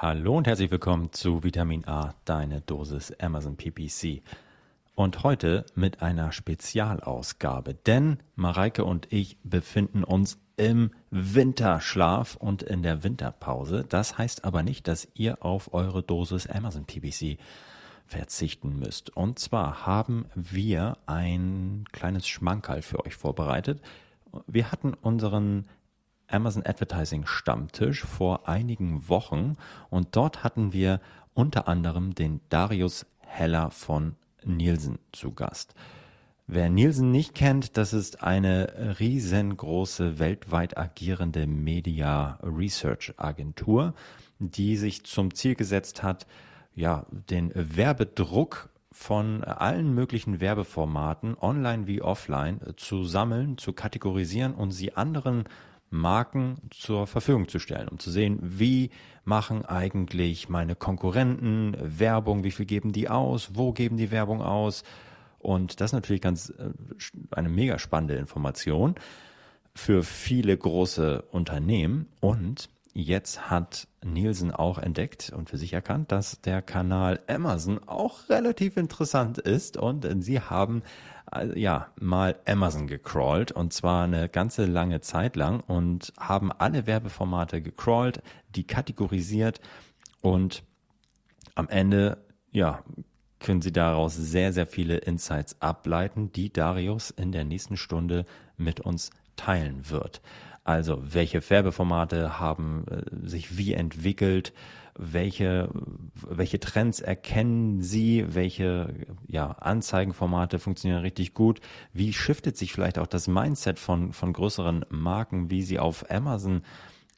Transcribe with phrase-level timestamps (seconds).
[0.00, 4.22] Hallo und herzlich willkommen zu Vitamin A, deine Dosis Amazon PPC.
[4.94, 12.84] Und heute mit einer Spezialausgabe, denn Mareike und ich befinden uns im Winterschlaf und in
[12.84, 13.84] der Winterpause.
[13.88, 17.36] Das heißt aber nicht, dass ihr auf eure Dosis Amazon PPC
[18.06, 19.16] verzichten müsst.
[19.16, 23.80] Und zwar haben wir ein kleines Schmankerl für euch vorbereitet.
[24.46, 25.64] Wir hatten unseren
[26.28, 29.56] Amazon Advertising Stammtisch vor einigen Wochen
[29.90, 31.00] und dort hatten wir
[31.34, 35.74] unter anderem den Darius Heller von Nielsen zu Gast.
[36.46, 43.94] Wer Nielsen nicht kennt, das ist eine riesengroße weltweit agierende Media Research Agentur,
[44.38, 46.26] die sich zum Ziel gesetzt hat,
[46.74, 54.70] ja, den Werbedruck von allen möglichen Werbeformaten, online wie offline, zu sammeln, zu kategorisieren und
[54.70, 55.44] sie anderen
[55.90, 58.90] Marken zur Verfügung zu stellen, um zu sehen, wie
[59.24, 64.84] machen eigentlich meine Konkurrenten Werbung, wie viel geben die aus, wo geben die Werbung aus.
[65.38, 66.70] Und das ist natürlich ganz äh,
[67.30, 68.96] eine mega spannende Information
[69.74, 72.08] für viele große Unternehmen.
[72.20, 78.28] Und jetzt hat Nielsen auch entdeckt und für sich erkannt, dass der Kanal Amazon auch
[78.28, 79.76] relativ interessant ist.
[79.76, 80.82] Und sie haben
[81.54, 87.60] ja, mal Amazon gecrawlt und zwar eine ganze lange Zeit lang und haben alle Werbeformate
[87.60, 88.22] gecrawlt,
[88.54, 89.60] die kategorisiert
[90.22, 90.62] und
[91.54, 92.18] am Ende,
[92.50, 92.82] ja,
[93.40, 98.80] können Sie daraus sehr, sehr viele Insights ableiten, die Darius in der nächsten Stunde mit
[98.80, 100.20] uns teilen wird.
[100.64, 104.52] Also, welche Werbeformate haben äh, sich wie entwickelt?
[104.98, 105.70] Welche,
[106.28, 108.92] welche Trends erkennen Sie, welche
[109.26, 111.60] ja, Anzeigenformate funktionieren richtig gut,
[111.92, 116.62] wie shiftet sich vielleicht auch das Mindset von, von größeren Marken, wie sie auf Amazon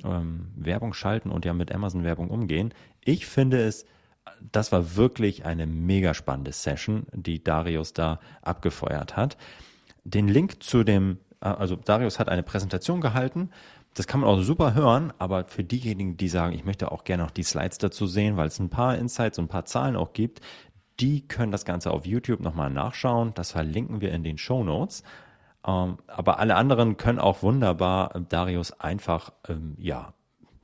[0.04, 2.74] ähm, Werbung schalten und ja mit Amazon Werbung umgehen.
[3.02, 3.86] Ich finde es,
[4.52, 9.36] das war wirklich eine mega spannende Session, die Darius da abgefeuert hat.
[10.04, 13.50] Den Link zu dem, äh, also Darius hat eine Präsentation gehalten,
[13.94, 17.24] das kann man auch super hören, aber für diejenigen, die sagen, ich möchte auch gerne
[17.24, 20.12] noch die Slides dazu sehen, weil es ein paar Insights und ein paar Zahlen auch
[20.12, 20.40] gibt,
[21.00, 23.32] die können das Ganze auf YouTube nochmal nachschauen.
[23.34, 25.02] Das verlinken wir in den Show Notes.
[25.66, 30.12] Ähm, aber alle anderen können auch wunderbar Darius einfach ähm, ja,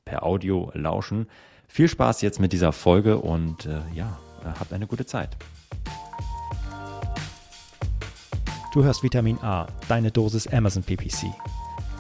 [0.05, 1.27] per Audio lauschen.
[1.69, 4.19] Viel Spaß jetzt mit dieser Folge und äh, ja,
[4.61, 5.37] habt eine gute Zeit.
[8.73, 11.35] Du hörst Vitamin A, deine Dosis Amazon PPC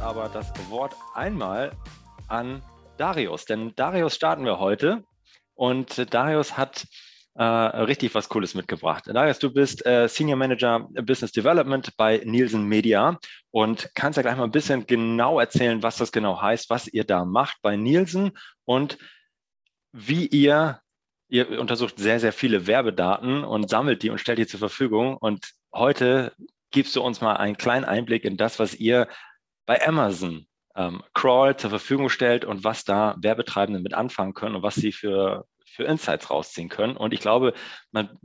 [0.00, 1.72] Aber das Wort einmal
[2.28, 2.62] an
[2.96, 5.04] Darius, denn Darius starten wir heute
[5.54, 6.86] und Darius hat
[7.34, 9.04] äh, richtig was Cooles mitgebracht.
[9.06, 13.18] Darius, du bist äh, Senior Manager Business Development bei Nielsen Media
[13.50, 17.04] und kannst ja gleich mal ein bisschen genau erzählen, was das genau heißt, was ihr
[17.04, 18.32] da macht bei Nielsen
[18.64, 18.98] und
[19.92, 20.80] wie ihr,
[21.28, 25.16] ihr untersucht sehr, sehr viele Werbedaten und sammelt die und stellt die zur Verfügung.
[25.16, 26.32] Und heute
[26.70, 29.08] gibst du uns mal einen kleinen Einblick in das, was ihr
[29.66, 34.62] bei Amazon ähm, Crawl zur Verfügung stellt und was da Werbetreibende mit anfangen können und
[34.62, 36.96] was sie für, für Insights rausziehen können.
[36.96, 37.54] Und ich glaube,
[37.92, 38.18] man,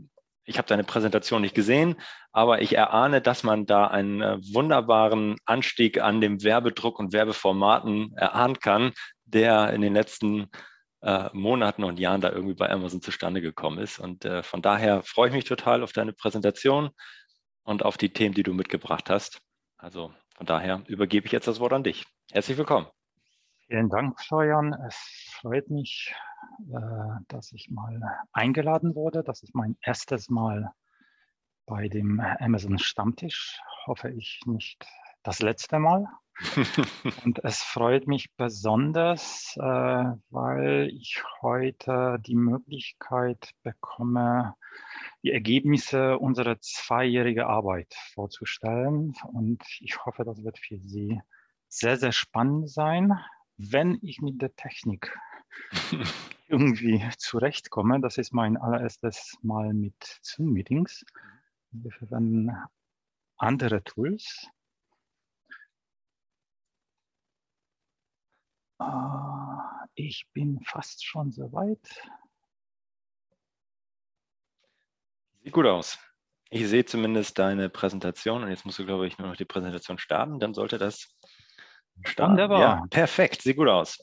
[0.45, 1.95] ich habe deine Präsentation nicht gesehen,
[2.31, 8.13] aber ich erahne, dass man da einen äh, wunderbaren Anstieg an dem Werbedruck und Werbeformaten
[8.15, 8.93] erahnen kann,
[9.25, 10.49] der in den letzten
[11.01, 13.99] äh, Monaten und Jahren da irgendwie bei Amazon zustande gekommen ist.
[13.99, 16.89] Und äh, von daher freue ich mich total auf deine Präsentation
[17.63, 19.39] und auf die Themen, die du mitgebracht hast.
[19.77, 22.05] Also von daher übergebe ich jetzt das Wort an dich.
[22.31, 22.87] Herzlich willkommen.
[23.67, 24.73] Vielen Dank, Florian.
[24.87, 24.95] Es
[25.33, 26.15] freut mich,
[26.71, 26.79] äh,
[27.27, 27.99] dass ich mal
[28.31, 29.21] eingeladen wurde.
[29.21, 30.71] Das ist mein erstes Mal
[31.65, 33.59] bei dem Amazon Stammtisch.
[33.85, 34.87] Hoffe ich nicht
[35.23, 36.05] das letzte Mal.
[37.25, 39.61] Und es freut mich besonders, äh,
[40.29, 44.55] weil ich heute die Möglichkeit bekomme,
[45.23, 49.13] die Ergebnisse unserer zweijährigen Arbeit vorzustellen.
[49.33, 51.21] Und ich hoffe, das wird für Sie
[51.67, 53.19] sehr, sehr spannend sein,
[53.57, 55.17] wenn ich mit der Technik
[56.47, 57.99] irgendwie zurechtkomme.
[57.99, 61.05] Das ist mein allererstes Mal mit Zoom-Meetings.
[61.71, 62.51] Wir verwenden
[63.37, 64.49] andere Tools.
[69.95, 71.79] Ich bin fast schon soweit.
[75.43, 75.97] Sieht gut aus.
[76.49, 79.97] Ich sehe zumindest deine Präsentation und jetzt musst du, glaube ich, nur noch die Präsentation
[79.97, 80.39] starten.
[80.39, 81.15] Dann sollte das
[82.03, 82.33] starten.
[82.33, 82.59] Wunderbar.
[82.59, 83.99] Ja, perfekt, sieht gut aus.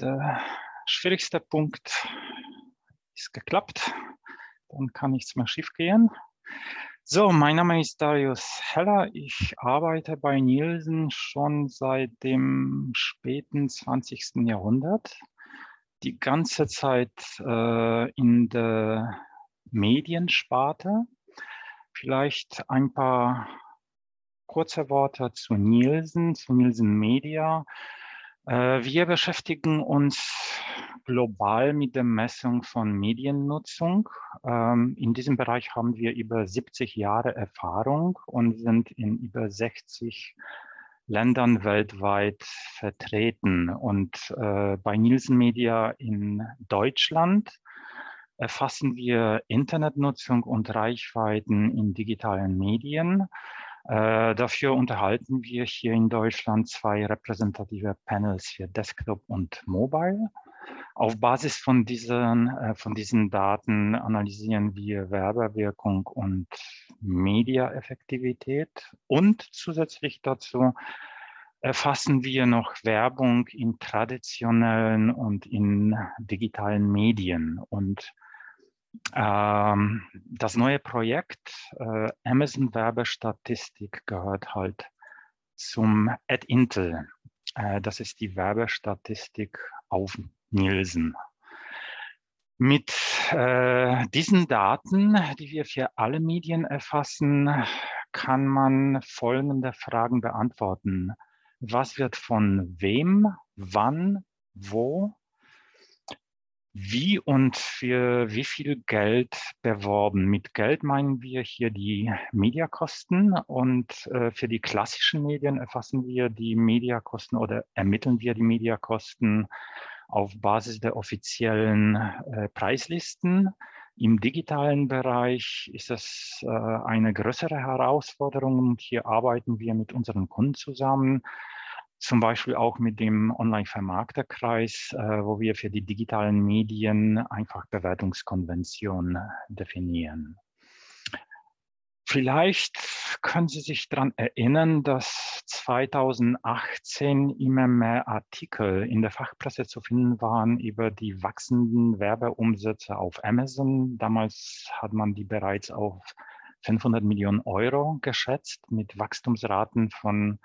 [0.00, 0.42] Der
[0.86, 2.06] schwierigste Punkt
[3.14, 3.92] ist geklappt.
[4.68, 6.10] Dann kann nichts mehr schief gehen.
[7.08, 9.08] So, mein Name ist Darius Heller.
[9.12, 14.44] Ich arbeite bei Nielsen schon seit dem späten 20.
[14.48, 15.16] Jahrhundert.
[16.02, 19.20] Die ganze Zeit äh, in der
[19.70, 21.04] Mediensparte.
[21.92, 23.48] Vielleicht ein paar
[24.46, 27.64] kurze Worte zu Nielsen, zu Nielsen Media.
[28.46, 30.62] Äh, wir beschäftigen uns
[31.04, 34.08] global mit der Messung von Mediennutzung.
[34.44, 40.36] Ähm, in diesem Bereich haben wir über 70 Jahre Erfahrung und sind in über 60
[41.08, 43.68] Ländern weltweit vertreten.
[43.68, 47.50] Und äh, bei Nielsen Media in Deutschland
[48.36, 53.26] erfassen wir Internetnutzung und Reichweiten in digitalen Medien.
[53.88, 60.30] Äh, dafür unterhalten wir hier in Deutschland zwei repräsentative Panels für Desktop und Mobile.
[60.96, 66.48] Auf Basis von diesen, äh, von diesen Daten analysieren wir Werbewirkung und
[67.00, 70.74] Mediaeffektivität und zusätzlich dazu
[71.60, 78.12] erfassen wir noch Werbung in traditionellen und in digitalen Medien und
[79.14, 84.86] ähm, das neue Projekt äh, Amazon Werbestatistik gehört halt
[85.54, 87.08] zum Ad Intel.
[87.54, 89.58] Äh, das ist die Werbestatistik
[89.88, 90.18] auf
[90.50, 91.14] Nielsen.
[92.58, 92.92] Mit
[93.32, 97.50] äh, diesen Daten, die wir für alle Medien erfassen,
[98.12, 101.12] kann man folgende Fragen beantworten.
[101.60, 105.14] Was wird von wem, wann, wo
[106.78, 110.26] wie und für wie viel Geld beworben?
[110.26, 116.28] Mit Geld meinen wir hier die Mediakosten und äh, für die klassischen Medien erfassen wir
[116.28, 119.46] die Mediakosten oder ermitteln wir die Mediakosten
[120.08, 123.54] auf Basis der offiziellen äh, Preislisten.
[123.96, 130.28] Im digitalen Bereich ist es äh, eine größere Herausforderung und hier arbeiten wir mit unseren
[130.28, 131.22] Kunden zusammen
[131.98, 139.18] zum Beispiel auch mit dem Online-Vermarkterkreis, äh, wo wir für die digitalen Medien einfach Bewertungskonvention
[139.48, 140.36] definieren.
[142.08, 142.78] Vielleicht
[143.20, 150.20] können Sie sich daran erinnern, dass 2018 immer mehr Artikel in der Fachpresse zu finden
[150.20, 153.98] waren über die wachsenden Werbeumsätze auf Amazon.
[153.98, 156.00] Damals hat man die bereits auf
[156.62, 160.38] 500 Millionen Euro geschätzt mit Wachstumsraten von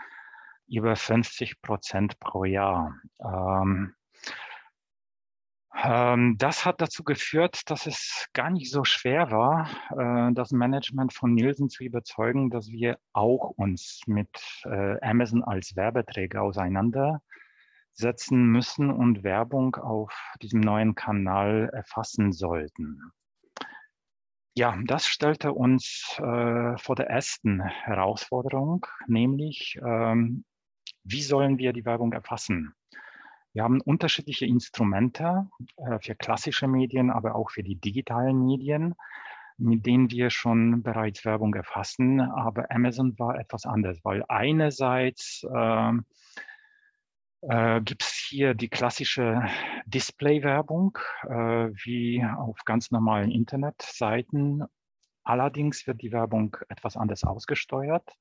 [0.72, 2.96] über 50 Prozent pro Jahr.
[3.20, 3.94] Ähm,
[5.84, 11.14] ähm, das hat dazu geführt, dass es gar nicht so schwer war, äh, das Management
[11.14, 14.30] von Nielsen zu überzeugen, dass wir auch uns mit
[14.66, 17.22] äh, Amazon als Werbeträger auseinandersetzen
[18.46, 23.12] müssen und Werbung auf diesem neuen Kanal erfassen sollten.
[24.54, 30.44] Ja, das stellte uns äh, vor der ersten Herausforderung, nämlich ähm,
[31.04, 32.74] wie sollen wir die Werbung erfassen?
[33.54, 38.96] Wir haben unterschiedliche Instrumente äh, für klassische Medien, aber auch für die digitalen Medien,
[39.58, 42.22] mit denen wir schon bereits Werbung erfassen.
[42.22, 45.92] Aber Amazon war etwas anders, weil einerseits äh,
[47.42, 49.44] äh, gibt es hier die klassische
[49.86, 54.64] Display-Werbung, äh, wie auf ganz normalen Internetseiten.
[55.24, 58.16] Allerdings wird die Werbung etwas anders ausgesteuert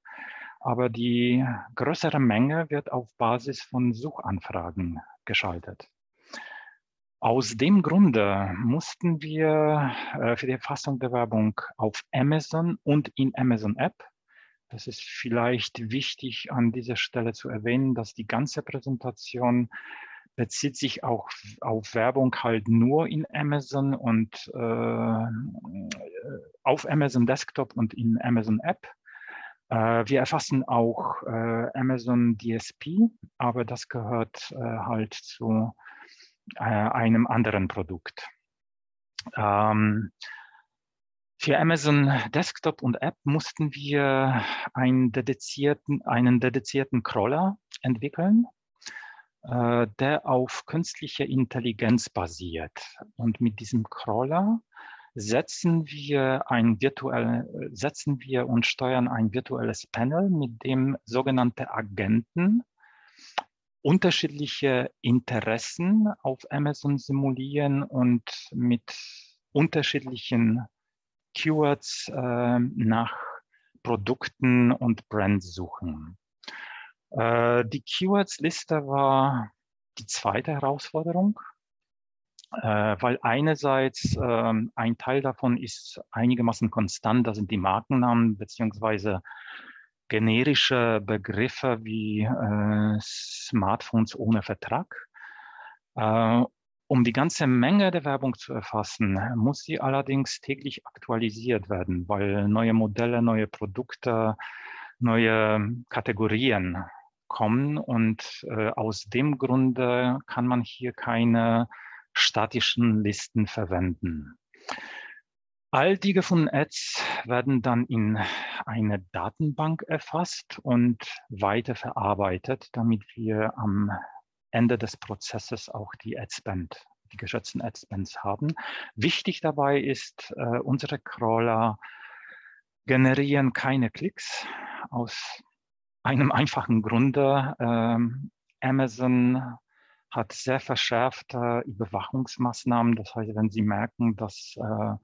[0.60, 5.88] aber die größere Menge wird auf Basis von Suchanfragen geschaltet.
[7.18, 13.32] Aus dem Grunde mussten wir äh, für die Erfassung der Werbung auf Amazon und in
[13.36, 13.94] Amazon App,
[14.70, 19.68] das ist vielleicht wichtig an dieser Stelle zu erwähnen, dass die ganze Präsentation
[20.36, 21.28] bezieht sich auch
[21.60, 25.24] auf Werbung halt nur in Amazon und äh,
[26.62, 28.86] auf Amazon Desktop und in Amazon App.
[29.70, 33.08] Äh, wir erfassen auch äh, Amazon DSP,
[33.38, 35.72] aber das gehört äh, halt zu
[36.56, 38.26] einem anderen Produkt.
[39.36, 40.10] Ähm,
[41.38, 48.46] für Amazon Desktop und App mussten wir einen dedizierten, einen dedizierten Crawler entwickeln,
[49.42, 52.78] der auf künstlicher Intelligenz basiert.
[53.16, 54.60] Und mit diesem Crawler
[55.14, 62.62] setzen wir ein virtuell, setzen wir und steuern ein virtuelles Panel, mit dem sogenannte Agenten
[63.82, 68.94] unterschiedliche Interessen auf Amazon simulieren und mit
[69.52, 70.66] unterschiedlichen
[71.34, 73.16] Keywords äh, nach
[73.82, 76.18] Produkten und Brands suchen.
[77.10, 79.50] Äh, die Keywords-Liste war
[79.98, 81.38] die zweite Herausforderung,
[82.50, 89.22] weil einerseits äh, ein Teil davon ist einigermaßen konstant, das sind die Markennamen beziehungsweise
[90.08, 94.94] generische Begriffe wie äh, Smartphones ohne Vertrag.
[95.94, 96.42] Äh,
[96.88, 102.48] um die ganze Menge der Werbung zu erfassen, muss sie allerdings täglich aktualisiert werden, weil
[102.48, 104.34] neue Modelle, neue Produkte,
[104.98, 106.84] neue Kategorien
[107.28, 111.68] kommen und äh, aus dem Grunde kann man hier keine
[112.14, 114.38] statischen Listen verwenden.
[115.72, 118.18] All die gefundenen Ads werden dann in
[118.66, 120.98] eine Datenbank erfasst und
[121.28, 123.90] weiter verarbeitet, damit wir am
[124.50, 128.52] Ende des Prozesses auch die Adspend, die geschätzten Adspends haben.
[128.96, 131.78] Wichtig dabei ist, äh, unsere Crawler
[132.86, 134.46] generieren keine Klicks
[134.90, 135.40] aus
[136.02, 137.54] einem einfachen Grunde.
[137.60, 139.56] Ähm, Amazon
[140.10, 142.96] hat sehr verschärfte Überwachungsmaßnahmen.
[142.96, 144.94] Das heißt, wenn Sie merken, dass äh,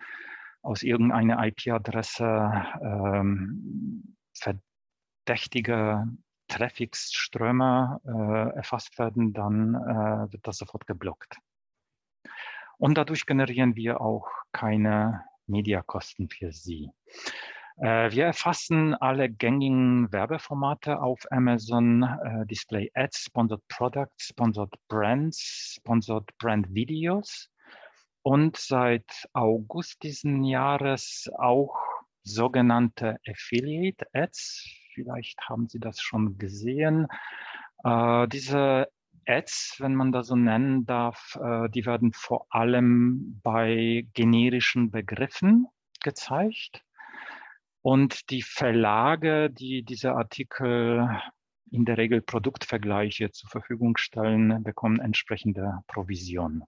[0.63, 2.51] aus irgendeiner IP-Adresse
[2.83, 6.07] ähm, verdächtige
[6.49, 11.39] Trafficströme äh, erfasst werden, dann äh, wird das sofort geblockt.
[12.79, 16.91] Und dadurch generieren wir auch keine Mediakosten für Sie.
[17.78, 25.75] Äh, wir erfassen alle gängigen Werbeformate auf Amazon, äh, Display Ads, Sponsored Products, Sponsored Brands,
[25.76, 27.50] Sponsored Brand Videos
[28.23, 31.76] und seit August diesen Jahres auch
[32.23, 34.64] sogenannte Affiliate Ads.
[34.95, 37.09] Vielleicht haben Sie das schon gesehen.
[37.85, 38.88] Äh, diese
[39.26, 41.37] Ads, wenn man das so nennen darf,
[41.75, 45.66] die werden vor allem bei generischen Begriffen
[46.00, 46.86] gezeigt.
[47.87, 51.09] Und die Verlage, die diese Artikel
[51.71, 56.64] in der Regel Produktvergleiche zur Verfügung stellen, bekommen entsprechende Provisionen.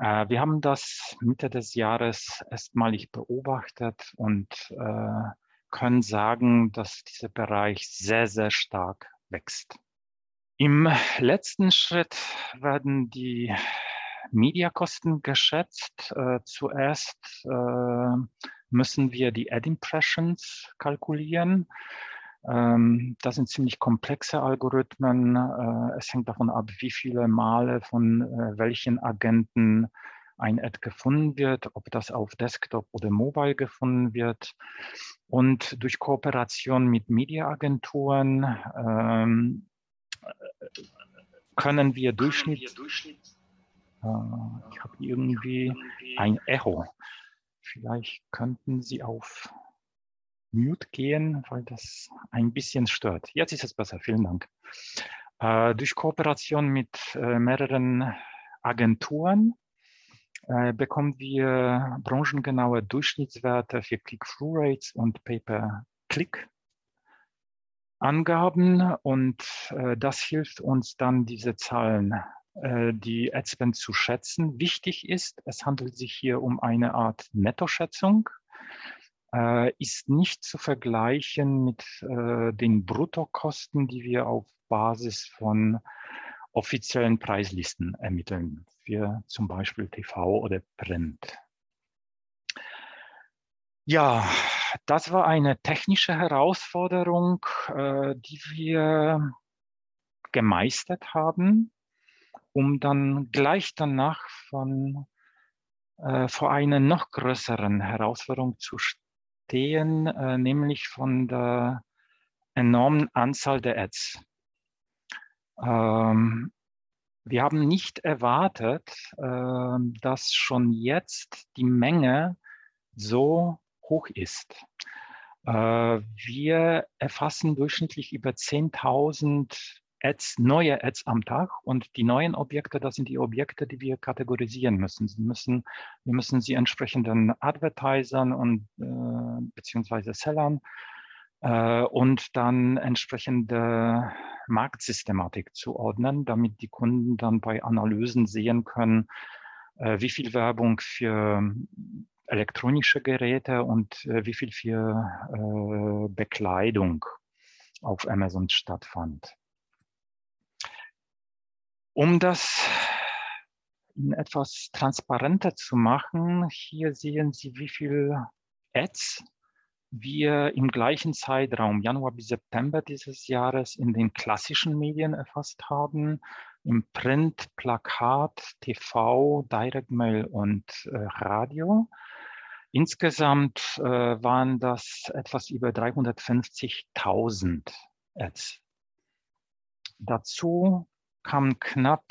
[0.00, 5.30] Äh, wir haben das Mitte des Jahres erstmalig beobachtet und äh,
[5.70, 9.78] können sagen, dass dieser Bereich sehr, sehr stark wächst.
[10.56, 10.88] Im
[11.20, 12.16] letzten Schritt
[12.58, 13.54] werden die
[14.32, 16.12] Mediakosten geschätzt.
[16.16, 21.66] Äh, zuerst äh, müssen wir die Ad Impressions kalkulieren.
[22.48, 25.36] Ähm, das sind ziemlich komplexe Algorithmen.
[25.36, 29.88] Äh, es hängt davon ab, wie viele Male von äh, welchen Agenten
[30.38, 34.52] ein Ad gefunden wird, ob das auf Desktop oder Mobile gefunden wird.
[35.28, 39.66] Und durch Kooperation mit Mediaagenturen ähm,
[41.56, 42.62] können wir Durchschnitt.
[44.02, 44.08] Äh,
[44.72, 45.72] ich habe irgendwie
[46.18, 46.84] ein Echo.
[47.72, 49.52] Vielleicht könnten Sie auf
[50.52, 53.28] Mute gehen, weil das ein bisschen stört.
[53.34, 54.48] Jetzt ist es besser, vielen Dank.
[55.40, 58.14] Äh, durch Kooperation mit äh, mehreren
[58.62, 59.54] Agenturen
[60.46, 66.48] äh, bekommen wir branchengenaue Durchschnittswerte für Click-Through-Rates und Pay-per-Click.
[67.98, 72.14] Angaben und äh, das hilft uns dann, diese Zahlen,
[72.58, 74.58] die Adspend zu schätzen.
[74.58, 78.30] Wichtig ist, es handelt sich hier um eine Art Nettoschätzung
[79.36, 85.78] äh, ist nicht zu vergleichen mit äh, den Bruttokosten, die wir auf Basis von
[86.52, 91.36] offiziellen Preislisten ermitteln, für zum Beispiel TV oder Print.
[93.84, 94.28] Ja,
[94.86, 99.32] das war eine technische Herausforderung, äh, die wir
[100.32, 101.70] gemeistert haben,
[102.56, 105.06] um dann gleich danach von,
[105.98, 111.82] äh, vor einer noch größeren Herausforderung zu stehen, äh, nämlich von der
[112.54, 114.22] enormen Anzahl der Ads.
[115.62, 116.50] Ähm,
[117.24, 122.38] wir haben nicht erwartet, äh, dass schon jetzt die Menge
[122.94, 124.54] so hoch ist.
[125.44, 132.78] Äh, wir erfassen durchschnittlich über 10.000 Ads, neue Ads am Tag und die neuen Objekte,
[132.78, 135.08] das sind die Objekte, die wir kategorisieren müssen.
[135.08, 135.64] Sie müssen
[136.04, 140.60] wir müssen sie entsprechenden Advertisern und äh, beziehungsweise Sellern
[141.40, 144.12] äh, und dann entsprechende
[144.48, 149.08] Marktsystematik zuordnen, damit die Kunden dann bei Analysen sehen können,
[149.78, 151.42] äh, wie viel Werbung für
[152.26, 157.04] elektronische Geräte und äh, wie viel für äh, Bekleidung
[157.82, 159.34] auf Amazon stattfand.
[161.96, 162.68] Um das
[164.18, 168.14] etwas transparenter zu machen, hier sehen Sie, wie viel
[168.74, 169.24] Ads
[169.90, 176.20] wir im gleichen Zeitraum, Januar bis September dieses Jahres, in den klassischen Medien erfasst haben,
[176.64, 181.88] im Print, Plakat, TV, Direct Mail und äh, Radio.
[182.72, 187.72] Insgesamt äh, waren das etwas über 350.000
[188.16, 188.60] Ads.
[189.98, 190.86] Dazu
[191.26, 192.04] kamen knapp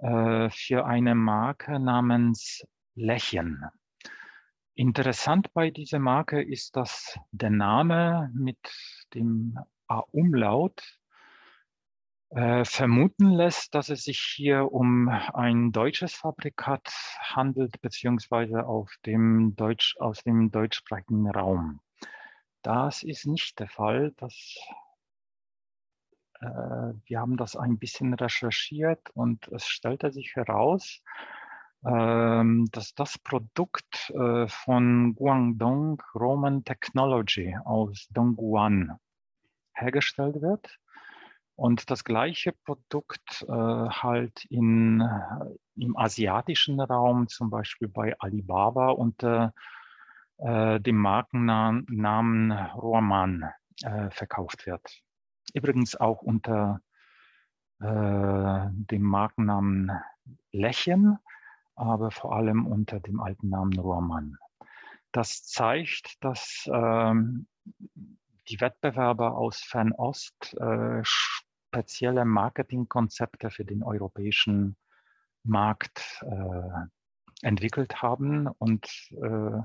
[0.00, 3.64] äh, für eine Marke namens Lächeln.
[4.74, 8.58] Interessant bei dieser Marke ist, dass der Name mit
[9.14, 10.82] dem A-Umlaut
[12.30, 16.88] äh, vermuten lässt, dass es sich hier um ein deutsches Fabrikat
[17.20, 21.80] handelt, beziehungsweise auf dem Deutsch, aus dem deutschsprachigen Raum.
[22.62, 24.12] Das ist nicht der Fall.
[24.16, 24.58] Das,
[26.40, 31.02] äh, wir haben das ein bisschen recherchiert und es stellte sich heraus,
[31.84, 38.98] ähm, dass das Produkt äh, von Guangdong Roman Technology aus Dongguan
[39.74, 40.80] hergestellt wird
[41.56, 48.90] und das gleiche Produkt äh, halt in, äh, im asiatischen Raum, zum Beispiel bei Alibaba
[48.90, 49.52] unter
[50.38, 53.50] äh, dem Markennamen Roman
[53.82, 55.02] äh, verkauft wird.
[55.54, 56.80] Übrigens auch unter
[57.80, 59.90] äh, dem Markennamen
[60.52, 61.18] Lächeln
[61.76, 64.38] aber vor allem unter dem alten Namen Rohrmann.
[65.12, 67.46] Das zeigt, dass ähm,
[68.48, 71.02] die Wettbewerber aus Fernost äh,
[71.68, 74.76] spezielle Marketingkonzepte für den europäischen
[75.44, 79.60] Markt äh, entwickelt haben und äh,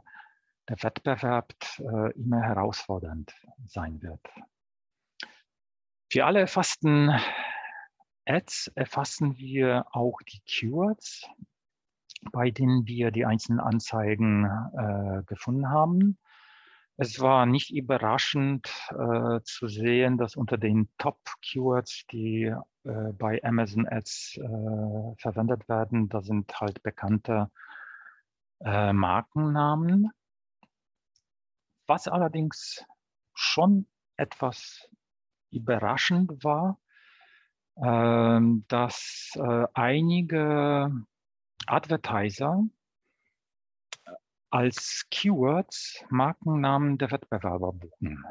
[0.70, 3.34] der Wettbewerb äh, immer herausfordernd
[3.66, 4.22] sein wird.
[6.12, 7.12] Für alle erfassten
[8.26, 11.28] Ads erfassen wir auch die Keywords,
[12.32, 16.20] bei denen wir die einzelnen Anzeigen äh, gefunden haben.
[17.04, 23.88] Es war nicht überraschend äh, zu sehen, dass unter den Top-Keywords, die äh, bei Amazon
[23.88, 27.50] Ads äh, verwendet werden, da sind halt bekannte
[28.60, 30.12] äh, Markennamen.
[31.88, 32.86] Was allerdings
[33.34, 33.88] schon
[34.18, 34.88] etwas
[35.50, 36.80] überraschend war,
[37.84, 40.92] ähm, dass äh, einige
[41.66, 42.62] Advertiser
[44.52, 48.24] als Keywords Markennamen der Wettbewerber buchen.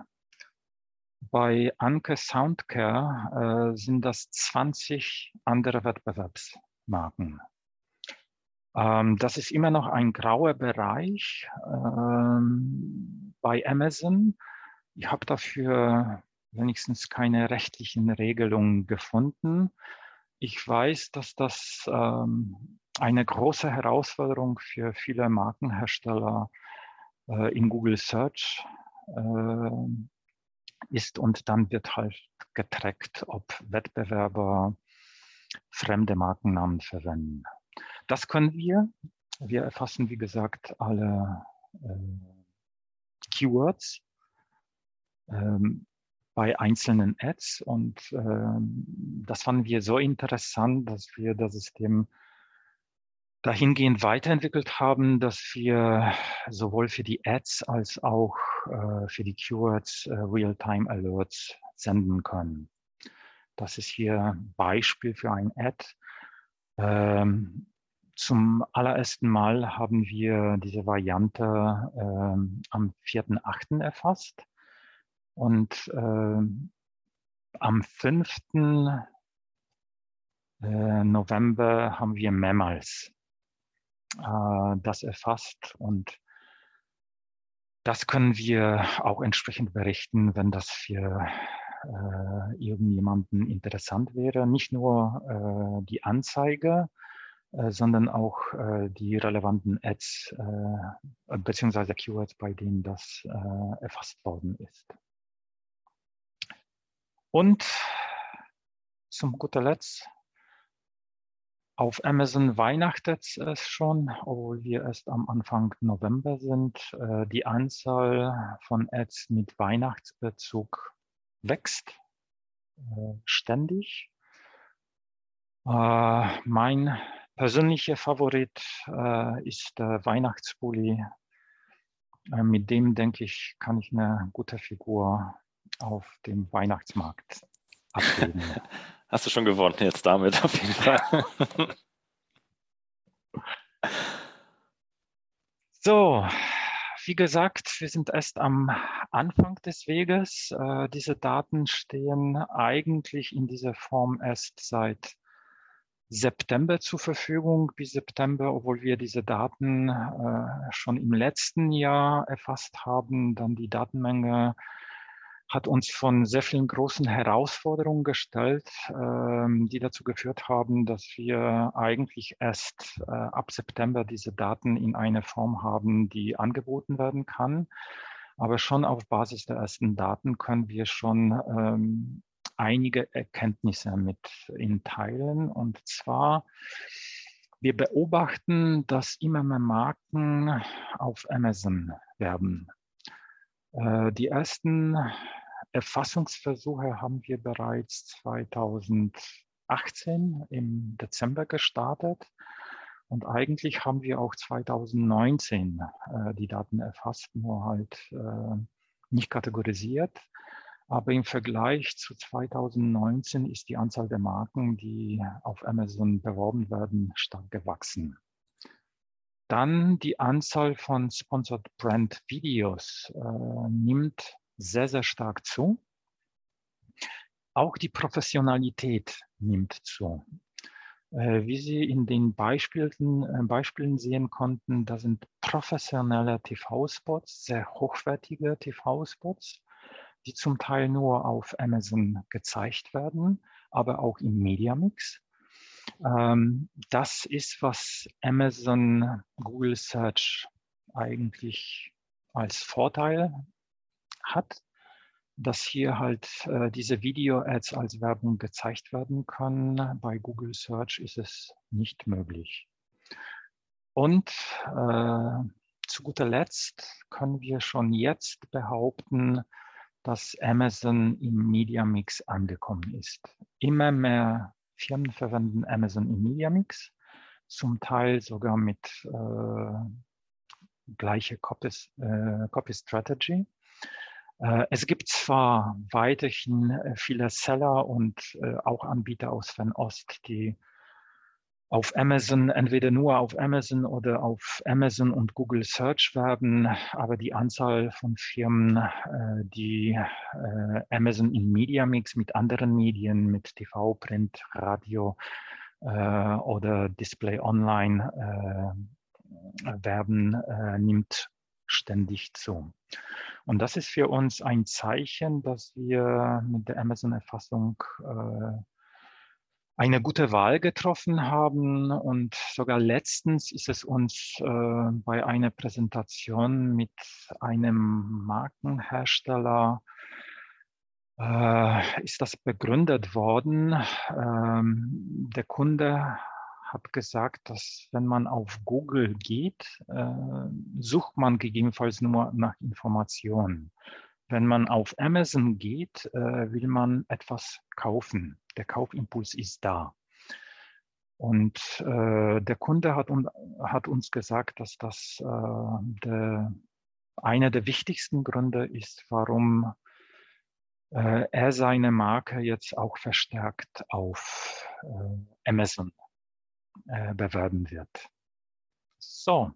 [1.30, 7.40] Bei Anke Soundcare äh, sind das 20 andere Wettbewerbsmarken.
[8.74, 14.36] Ähm, das ist immer noch ein grauer Bereich ähm, bei Amazon.
[14.94, 19.72] Ich habe dafür wenigstens keine rechtlichen Regelungen gefunden.
[20.38, 26.50] Ich weiß, dass das ähm, eine große Herausforderung für viele Markenhersteller
[27.28, 28.64] äh, in Google Search
[29.06, 29.70] äh,
[30.88, 32.16] ist und dann wird halt
[32.54, 34.76] getrackt, ob Wettbewerber
[35.70, 37.44] fremde Markennamen verwenden.
[38.06, 38.88] Das können wir.
[39.38, 41.44] Wir erfassen, wie gesagt, alle
[41.82, 42.30] äh,
[43.30, 44.00] Keywords
[45.28, 45.86] ähm,
[46.34, 52.08] bei einzelnen Ads und ähm, das fanden wir so interessant, dass wir das System
[53.42, 56.12] dahingehend weiterentwickelt haben, dass wir
[56.50, 62.68] sowohl für die Ads als auch äh, für die Keywords äh, Real-Time Alerts senden können.
[63.56, 65.84] Das ist hier Beispiel für ein Ad.
[66.76, 67.66] Ähm,
[68.14, 73.82] zum allerersten Mal haben wir diese Variante ähm, am 4.8.
[73.82, 74.42] erfasst
[75.34, 76.42] und äh,
[77.58, 78.36] am 5.
[80.62, 83.10] Äh, November haben wir mehrmals
[84.18, 86.18] äh, das erfasst und
[87.84, 91.26] das können wir auch entsprechend berichten, wenn das für
[91.84, 94.46] äh, irgendjemanden interessant wäre.
[94.46, 96.90] Nicht nur äh, die Anzeige,
[97.52, 104.22] äh, sondern auch äh, die relevanten Ads äh, beziehungsweise Keywords, bei denen das äh, erfasst
[104.24, 104.86] worden ist.
[107.30, 107.64] Und
[109.08, 110.08] zum guter Letzt
[111.80, 116.78] auf Amazon weihnachtet es schon, obwohl wir erst am Anfang November sind.
[116.92, 120.92] Äh, die Anzahl von Ads mit Weihnachtsbezug
[121.40, 121.98] wächst
[122.76, 124.10] äh, ständig.
[125.66, 127.00] Äh, mein
[127.34, 128.62] persönlicher Favorit
[129.44, 131.02] ist der Weihnachtspulli.
[132.42, 135.34] mit dem, denke ich, kann ich eine gute Figur
[135.78, 137.46] auf dem Weihnachtsmarkt
[137.94, 138.42] abgeben.
[139.10, 141.00] Hast du schon gewonnen jetzt damit auf jeden Fall.
[145.80, 146.24] so,
[147.06, 148.70] wie gesagt, wir sind erst am
[149.10, 150.52] Anfang des Weges.
[150.56, 155.16] Äh, diese Daten stehen eigentlich in dieser Form erst seit
[156.08, 162.84] September zur Verfügung, bis September, obwohl wir diese Daten äh, schon im letzten Jahr erfasst
[162.86, 164.54] haben, dann die Datenmenge
[165.50, 171.72] hat uns von sehr vielen großen Herausforderungen gestellt, ähm, die dazu geführt haben, dass wir
[171.74, 177.66] eigentlich erst äh, ab September diese Daten in einer Form haben, die angeboten werden kann.
[178.36, 182.22] Aber schon auf Basis der ersten Daten können wir schon ähm,
[182.56, 184.18] einige Erkenntnisse mit
[184.56, 185.50] Ihnen teilen.
[185.50, 186.44] Und zwar,
[187.60, 190.62] wir beobachten, dass immer mehr Marken
[190.98, 192.68] auf Amazon werben.
[193.72, 194.96] Äh, die ersten
[195.72, 202.24] Erfassungsversuche haben wir bereits 2018 im Dezember gestartet.
[203.08, 208.56] Und eigentlich haben wir auch 2019 äh, die Daten erfasst, nur halt äh,
[209.10, 210.16] nicht kategorisiert.
[210.86, 217.12] Aber im Vergleich zu 2019 ist die Anzahl der Marken, die auf Amazon beworben werden,
[217.14, 218.16] stark gewachsen.
[219.50, 225.82] Dann die Anzahl von Sponsored Brand Videos äh, nimmt sehr, sehr stark zu.
[227.52, 230.24] Auch die Professionalität nimmt zu.
[231.10, 237.68] Äh, wie Sie in den Beispielen, äh, Beispielen sehen konnten, da sind professionelle TV-Spots, sehr
[237.74, 239.62] hochwertige TV-Spots,
[240.26, 245.20] die zum Teil nur auf Amazon gezeigt werden, aber auch im Mediamix.
[246.04, 250.46] Ähm, das ist, was Amazon Google Search
[250.94, 251.92] eigentlich
[252.32, 253.32] als Vorteil
[254.24, 254.62] hat,
[255.36, 259.98] dass hier halt äh, diese Video-Ads als Werbung gezeigt werden können.
[260.00, 262.68] Bei Google Search ist es nicht möglich.
[263.94, 264.30] Und
[264.66, 265.42] äh,
[265.86, 269.42] zu guter Letzt können wir schon jetzt behaupten,
[270.02, 273.20] dass Amazon im Media Mix angekommen ist.
[273.58, 276.92] Immer mehr Firmen verwenden Amazon im Media Mix,
[277.46, 283.46] zum Teil sogar mit äh, gleicher Copy, äh, Copy Strategy.
[284.38, 290.56] Äh, es gibt zwar weiterhin äh, viele Seller und äh, auch Anbieter aus Fernost, die
[291.70, 297.32] auf Amazon, entweder nur auf Amazon oder auf Amazon und Google Search werben, aber die
[297.32, 303.94] Anzahl von Firmen, äh, die äh, Amazon in Media Mix mit anderen Medien, mit TV,
[303.94, 305.16] Print, Radio
[305.80, 308.10] äh, oder Display Online
[309.62, 310.36] werben,
[310.78, 311.28] nimmt
[311.66, 312.72] ständig zu.
[313.46, 317.76] Und das ist für uns ein Zeichen, dass wir mit der Amazon-Erfassung
[319.80, 321.90] eine gute Wahl getroffen haben.
[321.90, 326.90] Und sogar letztens ist es uns äh, bei einer Präsentation mit
[327.40, 329.80] einem Markenhersteller
[331.18, 333.74] äh, ist das begründet worden.
[334.10, 336.18] Ähm, der Kunde
[336.70, 340.12] hat gesagt, dass wenn man auf Google geht, äh,
[340.78, 343.72] sucht man gegebenenfalls nur nach Informationen.
[344.28, 348.39] Wenn man auf Amazon geht, äh, will man etwas kaufen.
[348.56, 349.94] Der Kaufimpuls ist da.
[351.16, 353.28] Und äh, der Kunde hat, un
[353.62, 356.50] hat, uns gesagt, dass das äh, der,
[357.16, 359.74] einer der wichtigsten Gründe ist, warum
[360.90, 365.92] äh, er seine Marke jetzt auch verstärkt auf äh, Amazon
[366.88, 368.08] äh, bewerben wird.
[368.98, 369.52] So,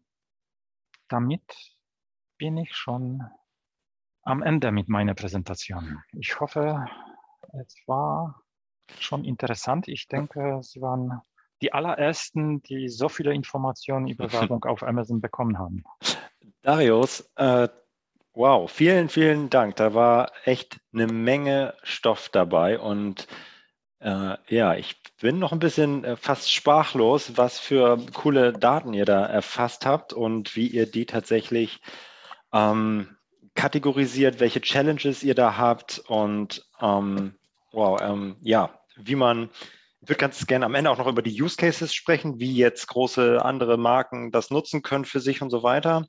[1.08, 1.76] damit
[2.36, 3.22] bin ich schon
[4.22, 6.02] am Ende mit meiner Präsentation.
[6.12, 6.86] Ich hoffe,
[7.52, 8.43] es war
[8.98, 9.88] schon interessant.
[9.88, 11.20] Ich denke, Sie waren
[11.62, 15.84] die allerersten, die so viele Informationen über Werbung auf Amazon bekommen haben.
[16.62, 17.68] Darius, äh,
[18.34, 19.76] wow, vielen, vielen Dank.
[19.76, 23.26] Da war echt eine Menge Stoff dabei und
[24.00, 29.06] äh, ja, ich bin noch ein bisschen äh, fast sprachlos, was für coole Daten ihr
[29.06, 31.80] da erfasst habt und wie ihr die tatsächlich
[32.52, 33.16] ähm,
[33.54, 37.36] kategorisiert, welche Challenges ihr da habt und ähm,
[37.74, 39.50] wow, ähm, ja, wie man,
[40.00, 42.86] ich würde ganz gerne am Ende auch noch über die Use Cases sprechen, wie jetzt
[42.86, 46.06] große andere Marken das nutzen können für sich und so weiter.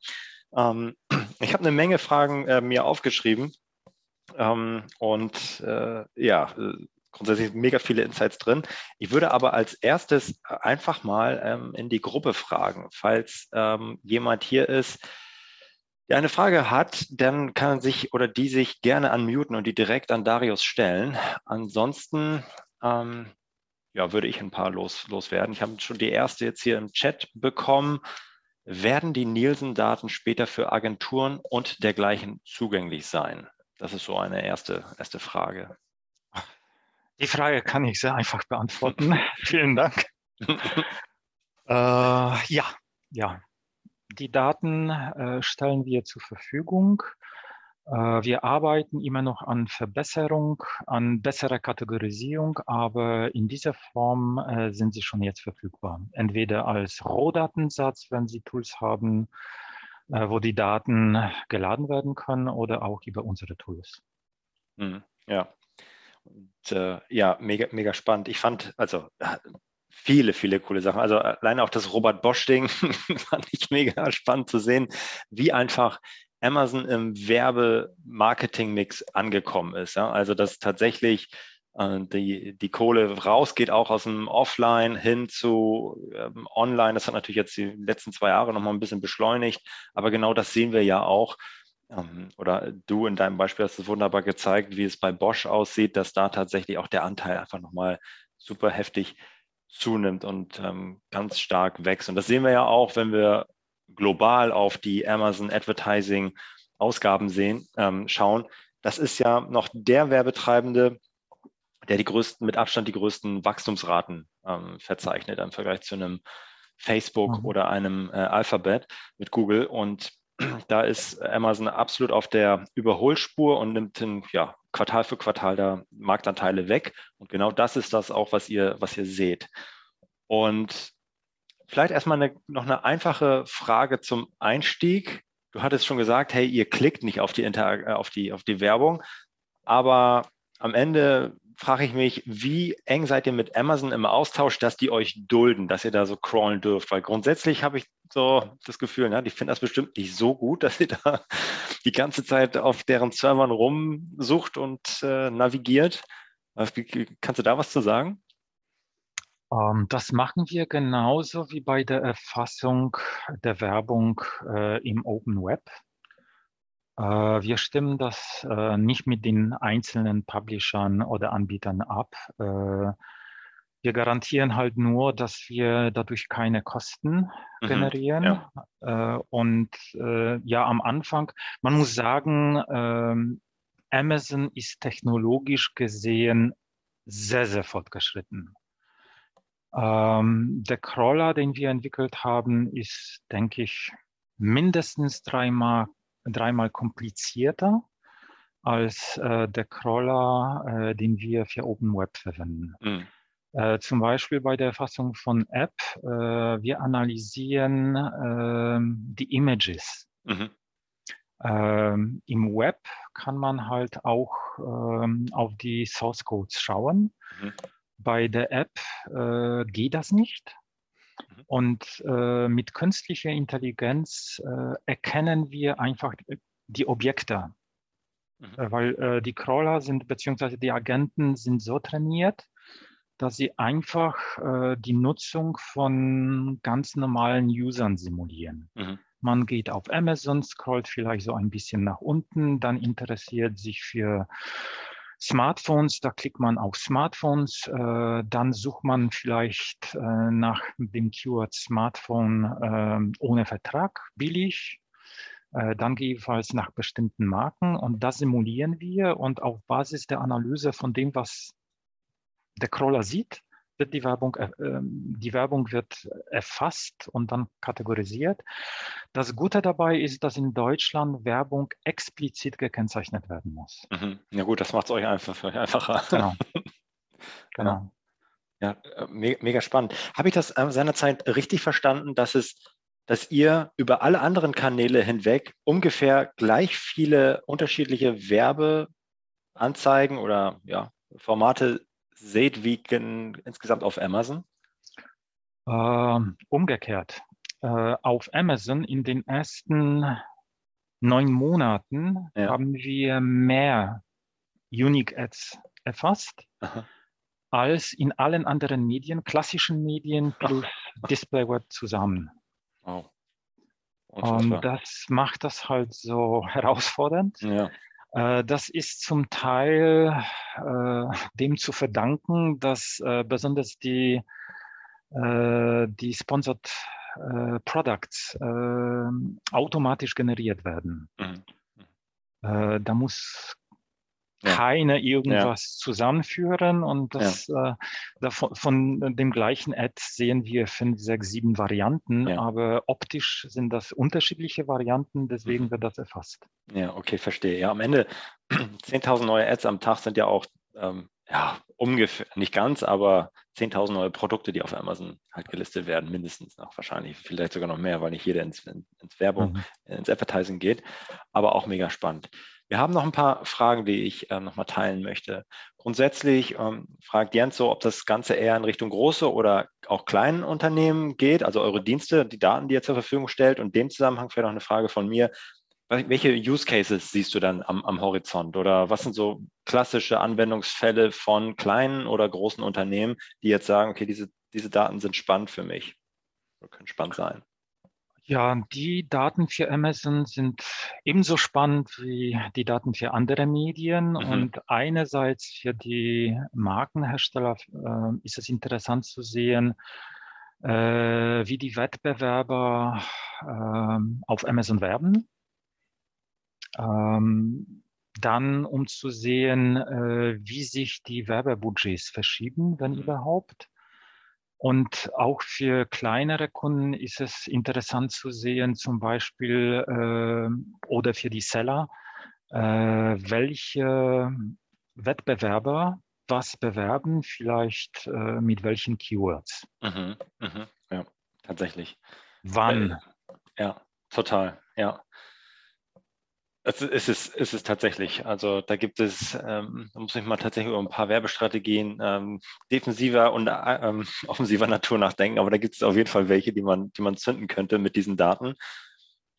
[0.55, 0.95] Ähm,
[1.39, 3.53] ich habe eine Menge Fragen äh, mir aufgeschrieben
[4.37, 6.53] ähm, und äh, ja,
[7.11, 8.63] grundsätzlich mega viele Insights drin.
[8.99, 14.43] Ich würde aber als erstes einfach mal ähm, in die Gruppe fragen, falls ähm, jemand
[14.43, 14.99] hier ist,
[16.09, 20.11] der eine Frage hat, dann kann sich oder die sich gerne unmuten und die direkt
[20.11, 21.17] an Darius stellen.
[21.45, 22.43] Ansonsten
[22.83, 23.31] ähm,
[23.93, 25.53] ja, würde ich ein paar los, loswerden.
[25.53, 28.01] Ich habe schon die erste jetzt hier im Chat bekommen.
[28.65, 33.47] Werden die Nielsen-Daten später für Agenturen und dergleichen zugänglich sein?
[33.77, 35.77] Das ist so eine erste, erste Frage.
[37.19, 39.17] Die Frage kann ich sehr einfach beantworten.
[39.43, 40.05] Vielen Dank.
[40.49, 40.53] äh,
[41.67, 42.65] ja,
[43.11, 43.39] ja,
[44.19, 47.03] die Daten äh, stellen wir zur Verfügung.
[47.85, 54.73] Äh, wir arbeiten immer noch an Verbesserung, an besserer Kategorisierung, aber in dieser Form äh,
[54.73, 56.01] sind sie schon jetzt verfügbar.
[56.13, 59.27] Entweder als Rohdatensatz, wenn Sie Tools haben,
[60.09, 61.17] äh, wo die Daten
[61.49, 64.01] geladen werden können, oder auch über unsere Tools.
[64.77, 65.53] Mhm, ja.
[66.23, 68.27] Und, äh, ja, mega, mega spannend.
[68.27, 69.09] Ich fand, also
[69.95, 70.99] viele, viele coole Sachen.
[70.99, 72.67] Also alleine auch das Robert Bosch-Ding
[73.17, 74.87] fand ich mega spannend zu sehen,
[75.31, 75.99] wie einfach
[76.41, 79.95] Amazon im Werbe-Marketing-Mix angekommen ist.
[79.95, 80.11] Ja?
[80.11, 81.29] Also dass tatsächlich
[81.75, 86.93] äh, die, die Kohle rausgeht, auch aus dem Offline hin zu ähm, Online.
[86.93, 89.61] Das hat natürlich jetzt die letzten zwei Jahre nochmal ein bisschen beschleunigt,
[89.93, 91.37] aber genau das sehen wir ja auch.
[91.89, 95.95] Ähm, oder du in deinem Beispiel hast es wunderbar gezeigt, wie es bei Bosch aussieht,
[95.95, 97.97] dass da tatsächlich auch der Anteil einfach nochmal
[98.37, 99.15] super heftig
[99.77, 102.09] zunimmt und ähm, ganz stark wächst.
[102.09, 103.47] Und das sehen wir ja auch, wenn wir
[103.93, 106.33] global auf die Amazon Advertising
[106.77, 108.45] Ausgaben sehen, ähm, schauen.
[108.81, 110.99] Das ist ja noch der Werbetreibende,
[111.87, 116.21] der die größten, mit Abstand die größten Wachstumsraten ähm, verzeichnet im Vergleich zu einem
[116.77, 117.45] Facebook mhm.
[117.45, 119.65] oder einem äh, Alphabet mit Google.
[119.65, 120.11] Und
[120.67, 125.83] da ist Amazon absolut auf der Überholspur und nimmt den, ja, Quartal für Quartal da
[125.89, 126.93] Marktanteile weg.
[127.17, 129.47] Und genau das ist das auch, was ihr, was ihr seht.
[130.27, 130.91] Und
[131.67, 135.23] vielleicht erstmal eine, noch eine einfache Frage zum Einstieg.
[135.51, 138.59] Du hattest schon gesagt, hey, ihr klickt nicht auf die, Inter auf die, auf die
[138.59, 139.01] Werbung,
[139.63, 140.27] aber
[140.59, 144.91] am Ende frage ich mich, wie eng seid ihr mit Amazon im Austausch, dass die
[144.91, 146.91] euch dulden, dass ihr da so crawlen dürft?
[146.91, 150.63] Weil grundsätzlich habe ich so das Gefühl, ne, die finden das bestimmt nicht so gut,
[150.63, 151.25] dass ihr da
[151.85, 156.03] die ganze Zeit auf deren Servern rumsucht und äh, navigiert.
[156.55, 158.21] Kannst du da was zu sagen?
[159.49, 162.97] Um, ähm, das machen wir genauso wie bei der Erfassung
[163.43, 165.63] der Werbung äh, im Open Web.
[166.97, 172.15] Äh, wir stimmen das äh, nicht mit den einzelnen Publishern oder Anbietern ab.
[172.39, 172.93] Äh,
[173.85, 177.29] Wir garantieren halt nur, dass wir dadurch keine Kosten
[177.61, 178.23] mhm, generieren.
[178.23, 179.21] Ja.
[179.29, 181.31] Und ja, am Anfang,
[181.61, 183.41] man muss sagen, ähm,
[183.91, 186.53] Amazon ist technologisch gesehen
[187.05, 188.55] sehr, sehr fortgeschritten.
[189.71, 193.91] Ähm, der Crawler, den wir entwickelt haben, ist, denke ich,
[194.39, 195.85] mindestens dreimal,
[196.25, 197.83] dreimal komplizierter
[198.61, 202.73] als äh, der Crawler, äh, den wir für Open Web verwenden.
[202.81, 203.07] Mhm.
[203.53, 205.73] Äh, zum Beispiel bei der Erfassung von App,
[206.03, 208.79] äh, wir analysieren äh,
[209.15, 210.07] die Images.
[210.23, 210.49] Mhm.
[211.43, 212.79] Ähm, Im Web
[213.13, 217.13] kann man halt auch ähm, auf die Source Codes schauen.
[217.41, 217.53] Mhm.
[217.97, 218.71] Bei der App
[219.09, 220.55] äh, geht das nicht.
[221.35, 221.43] Mhm.
[221.47, 226.13] Und äh, mit künstlicher Intelligenz äh, erkennen wir einfach
[226.67, 227.53] die Objekte.
[228.39, 228.51] Mhm.
[228.57, 232.47] Weil die Crawler sind, beziehungsweise die Agenten sind so trainiert,
[233.17, 238.69] dass sie einfach äh, die Nutzung von ganz normalen Usern simulieren.
[238.75, 238.99] Mhm.
[239.21, 244.27] Man geht auf Amazon, scrollt vielleicht so ein bisschen nach unten, dann interessiert sich für
[245.19, 251.53] Smartphones, da klickt man auf Smartphones, äh, dann sucht man vielleicht äh, nach dem Keyword
[251.53, 254.79] Smartphone äh, ohne Vertrag, billig,
[255.53, 260.73] äh, dann jedenfalls nach bestimmten Marken und das simulieren wir und auf Basis der Analyse
[260.73, 261.53] von dem, was
[262.57, 263.41] der Crawler sieht,
[263.77, 268.41] wird die Werbung, äh, die Werbung wird erfasst und dann kategorisiert.
[269.13, 273.87] Das Gute dabei ist, dass in Deutschland Werbung explizit gekennzeichnet werden muss.
[273.89, 274.19] Mhm.
[274.31, 276.03] Ja gut, das macht es euch einfach für euch einfacher.
[276.09, 276.33] Genau.
[277.55, 277.91] genau.
[278.61, 278.77] Ja,
[279.09, 279.93] me mega spannend.
[280.15, 282.55] Habe ich das seinerzeit richtig verstanden, dass es
[283.07, 291.84] dass ihr über alle anderen Kanäle hinweg ungefähr gleich viele unterschiedliche Werbeanzeigen oder ja, Formate
[292.15, 292.81] seht wie
[293.45, 294.43] insgesamt auf Amazon?
[295.67, 297.21] Ähm, umgekehrt.
[297.61, 300.17] Äh, auf Amazon in den ersten
[300.99, 302.49] neun Monaten ja.
[302.49, 304.03] haben wir mehr
[304.71, 306.85] Unique Ads erfasst Aha.
[307.51, 310.65] als in allen anderen Medien, klassischen Medien plus
[311.09, 312.29] Display Web zusammen.
[312.83, 313.05] Oh.
[314.07, 317.41] Und das macht das halt so herausfordernd.
[317.41, 317.69] Ja.
[318.15, 320.23] Äh, das ist zum Teil
[320.55, 324.21] äh, dem zu verdanken, dass äh, besonders die,
[325.17, 326.69] die Sponsored
[327.63, 329.09] Products äh,
[329.51, 331.07] automatisch generiert werden.
[331.17, 332.83] Mhm.
[332.83, 333.55] da muss
[334.43, 337.73] keine irgendwas zusammenführen und das äh,
[338.19, 343.91] davon, von dem gleichen Ad sehen wir fünf, sechs, sieben Varianten, aber optisch sind das
[343.91, 345.71] unterschiedliche Varianten, deswegen mhm.
[345.71, 346.45] wird das erfasst.
[346.73, 347.59] Ja, okay, verstehe.
[347.59, 348.07] Ja, am Ende
[348.51, 353.93] 10.000 neue Ads am Tag sind ja auch ähm, ja, ungefähr, nicht ganz, aber 10.000
[353.93, 358.01] neue Produkte, die auf Amazon halt gelistet werden, mindestens noch wahrscheinlich, vielleicht sogar noch mehr,
[358.01, 359.93] weil nicht jeder ins, ins Werbung, mhm.
[359.95, 360.83] ins Advertising geht,
[361.31, 362.29] aber auch mega spannend.
[362.67, 365.45] Wir haben noch ein paar Fragen, die ich äh, nochmal teilen möchte.
[365.77, 370.43] Grundsätzlich ähm, fragt Jens so, ob das Ganze eher in Richtung große oder auch kleinen
[370.43, 373.59] Unternehmen geht, also eure Dienste, die Daten, die ihr zur Verfügung stellt.
[373.59, 375.31] Und in dem Zusammenhang vielleicht noch eine Frage von mir.
[375.89, 378.57] Welche Use Cases siehst du dann am, am Horizont?
[378.57, 384.07] Oder was sind so klassische Anwendungsfälle von kleinen oder großen Unternehmen, die jetzt sagen, okay,
[384.07, 385.95] diese, diese Daten sind spannend für mich
[386.59, 387.43] oder können spannend sein?
[388.27, 390.63] Ja, die Daten für Amazon sind
[391.03, 394.13] ebenso spannend wie die Daten für andere Medien.
[394.13, 394.15] Mhm.
[394.15, 399.75] Und einerseits für die Markenhersteller äh, ist es interessant zu sehen,
[400.63, 403.03] äh, wie die Wettbewerber
[403.41, 405.27] äh, auf Amazon werben.
[406.79, 407.83] Ähm,
[408.19, 413.01] dann, um zu sehen, äh, wie sich die Werbebudgets verschieben, wenn mhm.
[413.01, 413.69] überhaupt.
[414.57, 421.29] Und auch für kleinere Kunden ist es interessant zu sehen, zum Beispiel äh, oder für
[421.29, 421.87] die Seller,
[422.51, 424.31] äh, welche
[424.95, 429.67] Wettbewerber was bewerben, vielleicht äh, mit welchen Keywords.
[429.81, 431.05] Mhm, mh, ja,
[431.43, 431.97] tatsächlich.
[432.43, 432.97] Wann?
[433.59, 435.03] ja, total, ja.
[436.67, 438.25] Es ist, es, ist es tatsächlich.
[438.25, 442.39] Also da gibt es, ähm, da muss ich mal tatsächlich über ein paar Werbestrategien ähm,
[442.71, 446.53] defensiver und äh, ähm, offensiver Natur nachdenken, aber da gibt es auf jeden Fall welche,
[446.53, 448.55] die man, die man zünden könnte mit diesen Daten.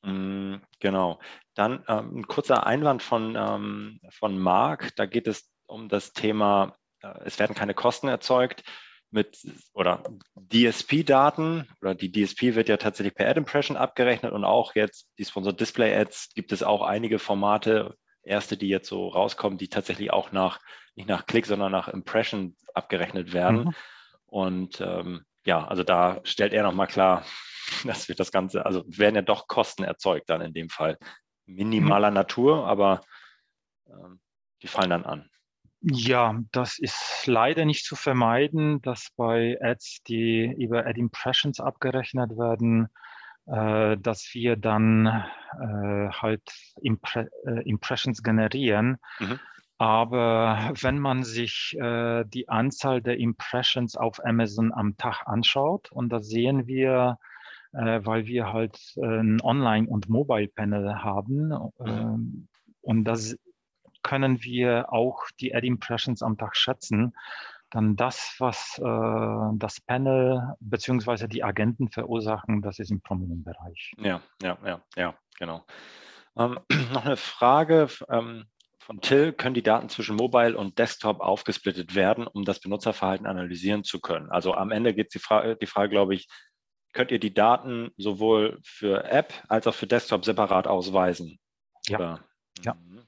[0.03, 1.18] Mm, genau.
[1.55, 4.95] Dann ähm, ein kurzer Einwand von, ähm, von Marc.
[4.95, 8.62] Da geht es um das Thema, äh, es werden keine Kosten erzeugt
[9.11, 9.38] mit
[9.72, 10.02] oder
[10.52, 15.61] DSP-Daten oder die DSP wird ja tatsächlich per Ad-Impression abgerechnet und auch jetzt die Sponsored
[15.61, 20.32] Display Ads gibt es auch einige Formate, erste, die jetzt so rauskommen, die tatsächlich auch
[20.32, 20.61] nach,
[20.94, 23.64] nicht nach Klick, sondern nach Impression abgerechnet werden.
[23.64, 23.74] Mhm.
[24.26, 27.24] Und ähm, ja, also da stellt er nochmal klar,
[27.84, 30.98] dass wir das Ganze, also werden ja doch Kosten erzeugt dann in dem Fall.
[31.46, 32.14] Minimaler mhm.
[32.14, 33.02] Natur, aber
[33.88, 34.20] ähm,
[34.62, 35.30] die fallen dann an.
[35.89, 42.37] Ja, das ist leider nicht zu vermeiden, dass bei Ads, die über Ad Impressions abgerechnet
[42.37, 42.89] werden,
[43.47, 46.43] äh, dass wir dann äh, halt
[46.82, 48.97] Impre äh, Impressions generieren.
[49.20, 49.39] Mhm.
[49.78, 56.09] Aber wenn man sich äh, die Anzahl der Impressions auf Amazon am Tag anschaut, und
[56.09, 57.18] da sehen wir,
[57.74, 61.70] äh, weil wir halt äh, ein Online- und Mobile-Panel haben, mhm.
[61.87, 62.49] Ähm,
[62.82, 63.37] und das
[64.07, 67.12] können wir auch die Ad Impressions am Tag schätzen,
[67.70, 71.26] dann das, was äh, das Panel bzw.
[71.26, 73.94] die Agenten verursachen, das ist im Promillenbereich.
[73.98, 75.66] Ja, ja, ja, ja, genau.
[76.38, 76.61] Ähm,
[76.92, 78.44] noch eine Frage ähm,
[78.78, 79.32] von Till.
[79.32, 84.30] Können die Daten zwischen Mobile und Desktop aufgesplittet werden, um das Benutzerverhalten analysieren zu können?
[84.30, 86.28] Also am Ende geht die Frage, die Frage, glaube ich,
[86.92, 91.40] könnt ihr die Daten sowohl für App als auch für Desktop separat ausweisen?
[91.88, 91.98] Ja.
[91.98, 92.20] Oder?
[92.62, 92.74] ja.
[92.74, 93.05] Mhm.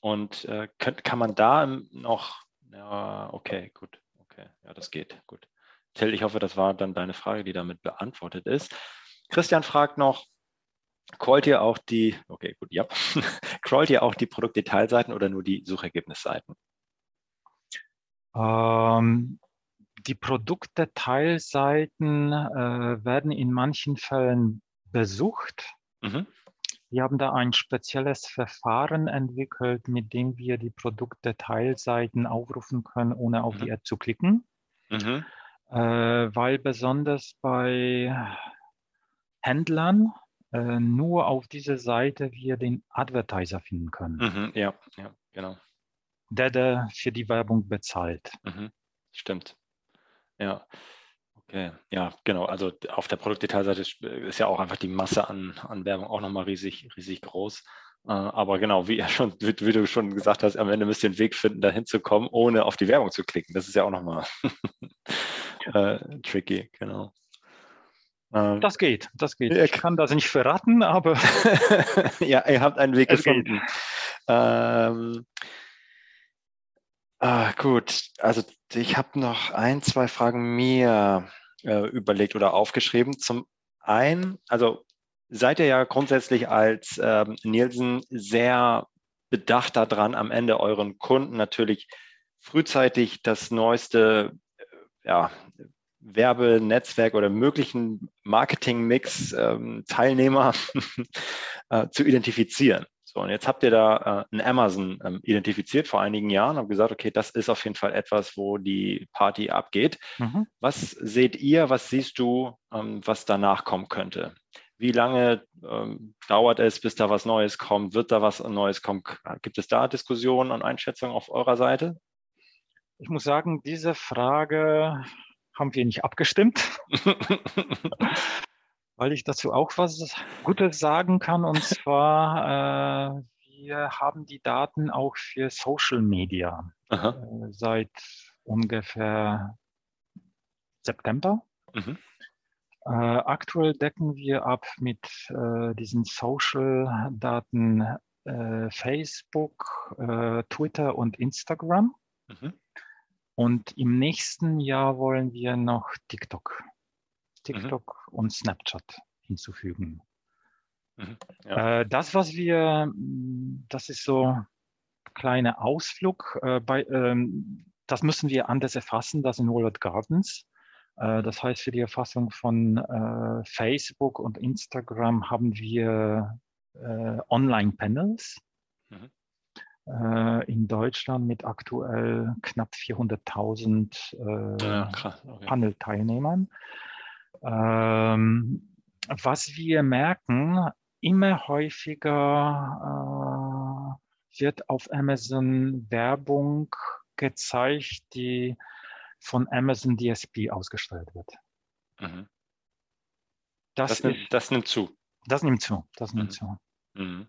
[0.00, 5.48] Und äh, kann, kann man da noch, ja, okay, gut, okay, ja, das geht, gut.
[5.94, 8.74] Till, ich hoffe, das war dann deine Frage, die damit beantwortet ist.
[9.30, 10.26] Christian fragt noch,
[11.18, 12.86] crawlt ihr auch die, okay, gut, ja,
[13.62, 16.54] crawlt ihr auch die Produktdetailseiten oder nur die Suchergebnisseiten?
[18.34, 19.40] Ähm,
[20.06, 25.74] die Produktdetailseiten äh, werden in manchen Fällen besucht.
[26.00, 26.26] Mhm.
[26.90, 33.44] Wir haben da ein spezielles Verfahren entwickelt, mit dem wir die Produktdetailseiten aufrufen können, ohne
[33.44, 33.58] auf mhm.
[33.60, 34.46] die App zu klicken.
[34.88, 35.24] Mhm.
[35.70, 38.16] Äh, weil besonders bei
[39.42, 40.12] Händlern
[40.52, 44.16] äh, nur auf dieser Seite wir den Advertiser finden können.
[44.16, 45.56] Mhm, ja, ja, genau.
[46.30, 48.32] Der, der für die Werbung bezahlt.
[48.44, 48.70] Mhm,
[49.12, 49.56] stimmt.
[50.38, 50.66] Ja.
[51.48, 52.44] Okay, ja, genau.
[52.44, 56.44] Also auf der Produktdetailseite ist ja auch einfach die Masse an, an Werbung auch nochmal
[56.44, 57.64] riesig, riesig groß.
[58.06, 61.08] Äh, aber genau, wie, schon, wie, wie, du schon gesagt hast, am Ende müsst ihr
[61.08, 63.54] einen Weg finden, dahin zu kommen, ohne auf die Werbung zu klicken.
[63.54, 64.26] Das ist ja auch nochmal
[65.72, 67.14] äh, tricky, genau.
[68.34, 69.54] Ähm, das geht, das geht.
[69.54, 71.14] Ich kann das nicht verraten, aber.
[72.20, 73.62] ja, ihr habt einen Weg gefunden.
[74.28, 75.24] Ähm,
[77.20, 78.42] ah, gut, also
[78.74, 81.28] ich habe noch ein, zwei Fragen mir
[81.64, 83.18] äh, überlegt oder aufgeschrieben.
[83.18, 83.46] Zum
[83.80, 84.84] einen, also
[85.28, 88.86] seid ihr ja grundsätzlich als ähm, Nielsen sehr
[89.30, 91.88] bedacht daran, am Ende euren Kunden natürlich
[92.40, 94.64] frühzeitig das neueste äh,
[95.04, 95.30] ja,
[96.00, 100.54] Werbenetzwerk oder möglichen Marketingmix ähm, Teilnehmer
[101.70, 102.86] äh, zu identifizieren.
[103.18, 106.68] So, und jetzt habt ihr da äh, ein Amazon ähm, identifiziert vor einigen Jahren und
[106.68, 109.98] gesagt, okay, das ist auf jeden Fall etwas, wo die Party abgeht.
[110.18, 110.46] Mhm.
[110.60, 114.36] Was seht ihr, was siehst du, ähm, was danach kommen könnte?
[114.76, 117.94] Wie lange ähm, dauert es, bis da was Neues kommt?
[117.94, 119.02] Wird da was Neues kommen?
[119.42, 121.98] Gibt es da Diskussionen und Einschätzungen auf eurer Seite?
[122.98, 125.04] Ich muss sagen, diese Frage
[125.58, 126.78] haben wir nicht abgestimmt.
[128.98, 131.44] weil ich dazu auch was Gutes sagen kann.
[131.44, 137.12] Und zwar, äh, wir haben die Daten auch für Social Media äh,
[137.50, 137.90] seit
[138.44, 139.56] ungefähr
[140.82, 141.42] September.
[141.72, 141.96] Mhm.
[142.84, 151.94] Äh, aktuell decken wir ab mit äh, diesen Social-Daten äh, Facebook, äh, Twitter und Instagram.
[152.28, 152.54] Mhm.
[153.34, 156.62] Und im nächsten Jahr wollen wir noch TikTok.
[157.52, 158.18] TikTok mhm.
[158.18, 160.02] und Snapchat hinzufügen.
[160.96, 161.16] Mhm.
[161.44, 161.80] Ja.
[161.80, 164.46] Äh, das, was wir, mm, das ist so ein
[165.14, 166.38] kleiner Ausflug.
[166.42, 170.44] Äh, bei, ähm, das müssen wir anders erfassen, das in Wallet Gardens.
[170.96, 176.38] Äh, das heißt, für die Erfassung von äh, Facebook und Instagram haben wir
[176.74, 178.38] äh, Online-Panels.
[178.90, 179.10] Mhm
[180.46, 185.46] in Deutschland mit aktuell knapp 400.000 äh, ja, okay.
[185.46, 186.50] Panel-Teilnehmern.
[187.42, 188.76] Ähm,
[189.08, 190.70] was wir merken,
[191.00, 196.68] immer häufiger äh, wird auf Amazon Werbung
[197.16, 198.56] gezeigt, die
[199.20, 201.30] von Amazon DSP ausgestellt wird.
[202.00, 202.28] Mhm.
[203.74, 204.96] Das, das, nimmt, das, nimmt, zu.
[205.26, 205.88] Das nimmt zu.
[205.94, 206.32] Das nimmt mhm.
[206.32, 206.58] zu.
[206.94, 207.26] Mhm.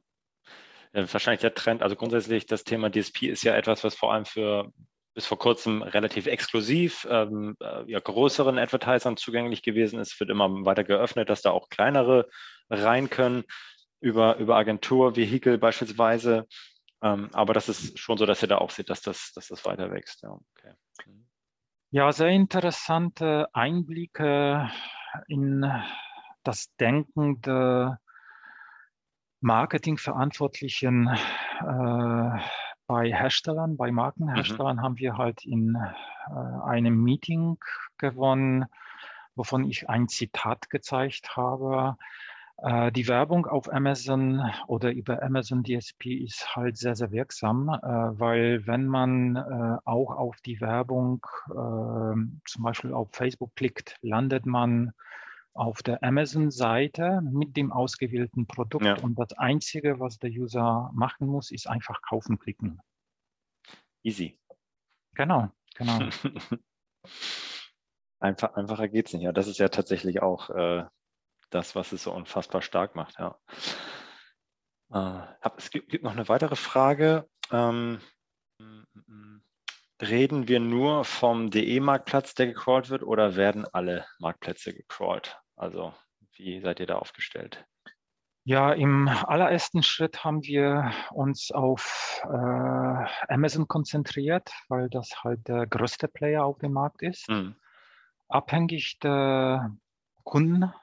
[0.91, 4.74] Wahrscheinlich der Trend, also grundsätzlich das Thema DSP ist ja etwas, was vor allem für
[5.14, 10.49] bis vor kurzem relativ exklusiv ähm, äh, ja, größeren Advertisern zugänglich gewesen ist, wird immer
[10.66, 12.30] weiter geöffnet, dass da auch kleinere
[12.70, 13.43] rein können
[14.01, 16.47] über, über Agenturvehikel beispielsweise.
[17.01, 19.66] Ähm, aber das ist schon so, dass ihr da auch seht, dass das, dass das
[19.66, 20.22] weiter wächst.
[20.22, 20.74] Ja, okay.
[21.91, 24.70] Ja, sehr interessante Einblicke
[25.28, 25.66] in
[26.43, 27.99] das Denken der
[29.41, 32.39] Marketingverantwortlichen äh,
[32.90, 34.82] bei Herstellern, bei Markenherstellern mhm.
[34.82, 37.60] haben wir halt in äh, einem Meeting
[38.00, 38.66] gewonnen,
[39.36, 41.98] wovon ich ein Zitat gezeigt habe.
[42.58, 47.80] Äh, die Werbung auf Amazon oder über Amazon DSP ist halt sehr, sehr wirksam, äh,
[48.20, 54.48] weil wenn man äh, auch auf die Werbung ähm, zum Beispiel auf Facebook klickt, landet
[54.48, 54.94] man
[55.54, 58.97] auf der Amazon-Seite mit dem ausgewählten Produkt ja.
[59.00, 62.82] und das Einzige, was der User machen muss, ist einfach kaufen klicken.
[64.04, 64.39] Easy.
[65.16, 66.00] Genau, genau.
[68.22, 69.24] Einfach, einfacher geht es nicht.
[69.24, 70.84] Ja, das ist ja tatsächlich auch äh,
[71.50, 73.18] das, was es so unfassbar stark macht.
[73.18, 73.39] Ja.
[74.91, 77.30] Äh, es gibt, gibt, noch eine weitere Frage.
[77.52, 78.02] Ähm,
[80.02, 85.39] reden wir nur vom DE-Marktplatz, der gecrawlt wird, oder werden alle Marktplätze gecrawlt?
[85.56, 85.93] Also
[86.36, 87.66] wie seid ihr da aufgestellt?
[88.45, 95.68] Ja, im allerersten Schritt haben wir uns auf äh, Amazon konzentriert, weil das halt der
[95.68, 97.30] größte Player auf dem Markt ist.
[97.30, 97.56] Mhm.
[98.28, 99.76] Abhängig der
[100.24, 100.74] Kunden,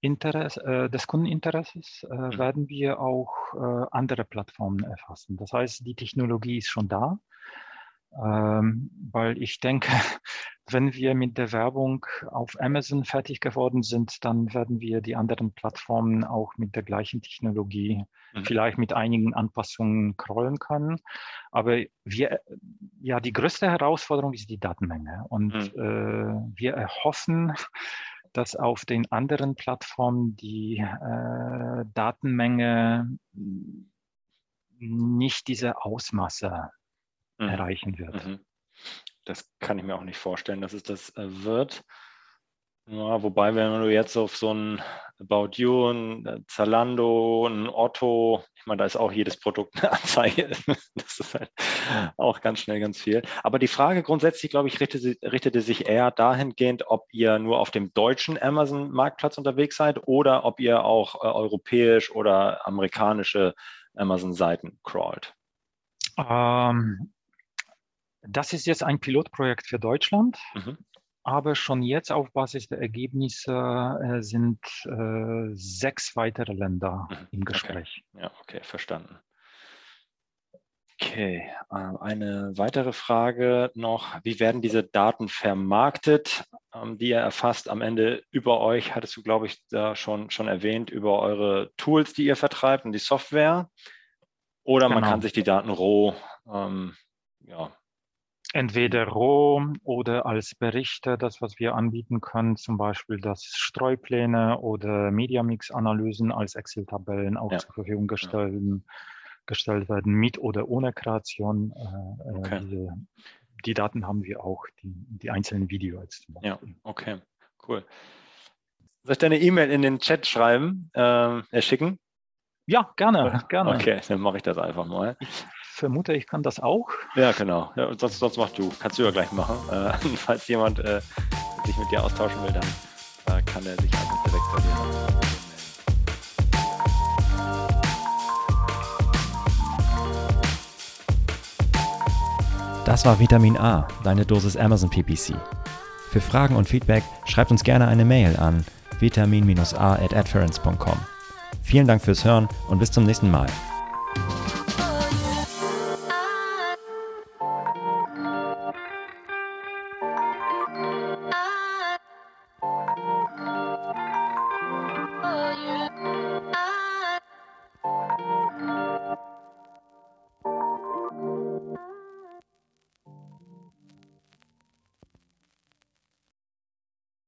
[0.00, 2.38] Interesse, äh, des Kundeninteresses äh, mhm.
[2.38, 5.36] werden wir auch äh, andere Plattformen erfassen.
[5.36, 7.18] Das heißt, die Technologie ist schon da,
[8.20, 9.88] ähm, weil ich denke,
[10.70, 15.52] wenn wir mit der Werbung auf Amazon fertig geworden sind, dann werden wir die anderen
[15.52, 18.44] Plattformen auch mit der gleichen Technologie mhm.
[18.44, 20.98] vielleicht mit einigen Anpassungen crawlen können.
[21.50, 22.40] Aber wir,
[23.00, 25.80] ja, die größte Herausforderung ist die Datenmenge und mhm.
[25.80, 27.52] äh, wir erhoffen,
[28.32, 33.18] dass auf den anderen Plattformen die äh, Datenmenge
[34.78, 36.70] nicht diese Ausmaße
[37.38, 37.48] mhm.
[37.48, 38.26] erreichen wird.
[38.26, 38.40] Mhm.
[39.24, 41.84] Das kann ich mir auch nicht vorstellen, dass es das äh, wird.
[42.86, 44.82] Ja, wobei, wenn du jetzt auf so ein
[45.20, 49.92] About You, ein äh, Zalando, ein Otto, ich meine, da ist auch jedes Produkt eine
[49.92, 50.50] Anzeige.
[50.94, 51.50] Das ist halt
[52.16, 53.22] auch ganz schnell ganz viel.
[53.42, 57.70] Aber die Frage grundsätzlich, glaube ich, richtete, richtete sich eher dahingehend, ob ihr nur auf
[57.70, 63.54] dem deutschen Amazon-Marktplatz unterwegs seid oder ob ihr auch äh, europäisch oder amerikanische
[63.94, 65.34] Amazon-Seiten crawlt.
[66.18, 67.12] Ähm,
[68.22, 70.38] das ist jetzt ein Pilotprojekt für Deutschland.
[70.54, 70.78] Mhm.
[71.24, 77.28] Aber schon jetzt auf Basis der Ergebnisse äh, sind äh, sechs weitere Länder mhm.
[77.30, 78.02] im Gespräch.
[78.12, 78.22] Okay.
[78.22, 79.18] Ja, okay, verstanden.
[81.00, 84.18] Okay, äh, eine weitere Frage noch.
[84.24, 86.44] Wie werden diese Daten vermarktet,
[86.74, 88.94] ähm, die ihr erfasst am Ende über euch?
[88.94, 92.92] Hattest du, glaube ich, da schon, schon erwähnt, über eure Tools, die ihr vertreibt und
[92.92, 93.68] die Software?
[94.64, 95.00] Oder genau.
[95.00, 96.14] man kann sich die Daten roh
[96.52, 96.96] ähm,
[97.40, 97.72] ja,
[98.52, 105.10] entweder roh oder als Berichte, das, was wir anbieten können, zum Beispiel das Streupläne oder
[105.10, 107.58] Mediamix-Analysen als Excel-Tabellen auch ja.
[107.58, 108.76] zur Verfügung gestellt, ja.
[109.46, 111.72] gestellt werden, mit oder ohne Kreation.
[111.72, 112.60] Äh, äh, okay.
[112.62, 112.88] diese,
[113.64, 116.24] die Daten haben wir auch, die, die einzelnen Videos.
[116.42, 117.18] Ja, okay,
[117.68, 117.84] cool.
[119.04, 121.98] Soll ich deine E-Mail in den Chat schreiben, äh, schicken?
[122.66, 123.74] Ja, gerne, gerne.
[123.74, 125.16] Okay, dann mache ich das einfach mal.
[125.74, 126.90] Vermute, ich kann das auch.
[127.14, 127.72] Ja, genau.
[127.76, 128.70] Ja, sonst, sonst mach du.
[128.78, 129.56] Kannst du ja gleich machen.
[129.72, 131.00] Äh, falls jemand äh,
[131.64, 134.68] sich mit dir austauschen will, dann äh, kann er sich einfach direkt bei dir.
[142.84, 145.34] Das war Vitamin A, deine Dosis Amazon PPC.
[146.10, 148.64] Für Fragen und Feedback schreibt uns gerne eine Mail an
[149.00, 150.28] vitamin-a at
[151.62, 153.46] Vielen Dank fürs Hören und bis zum nächsten Mal.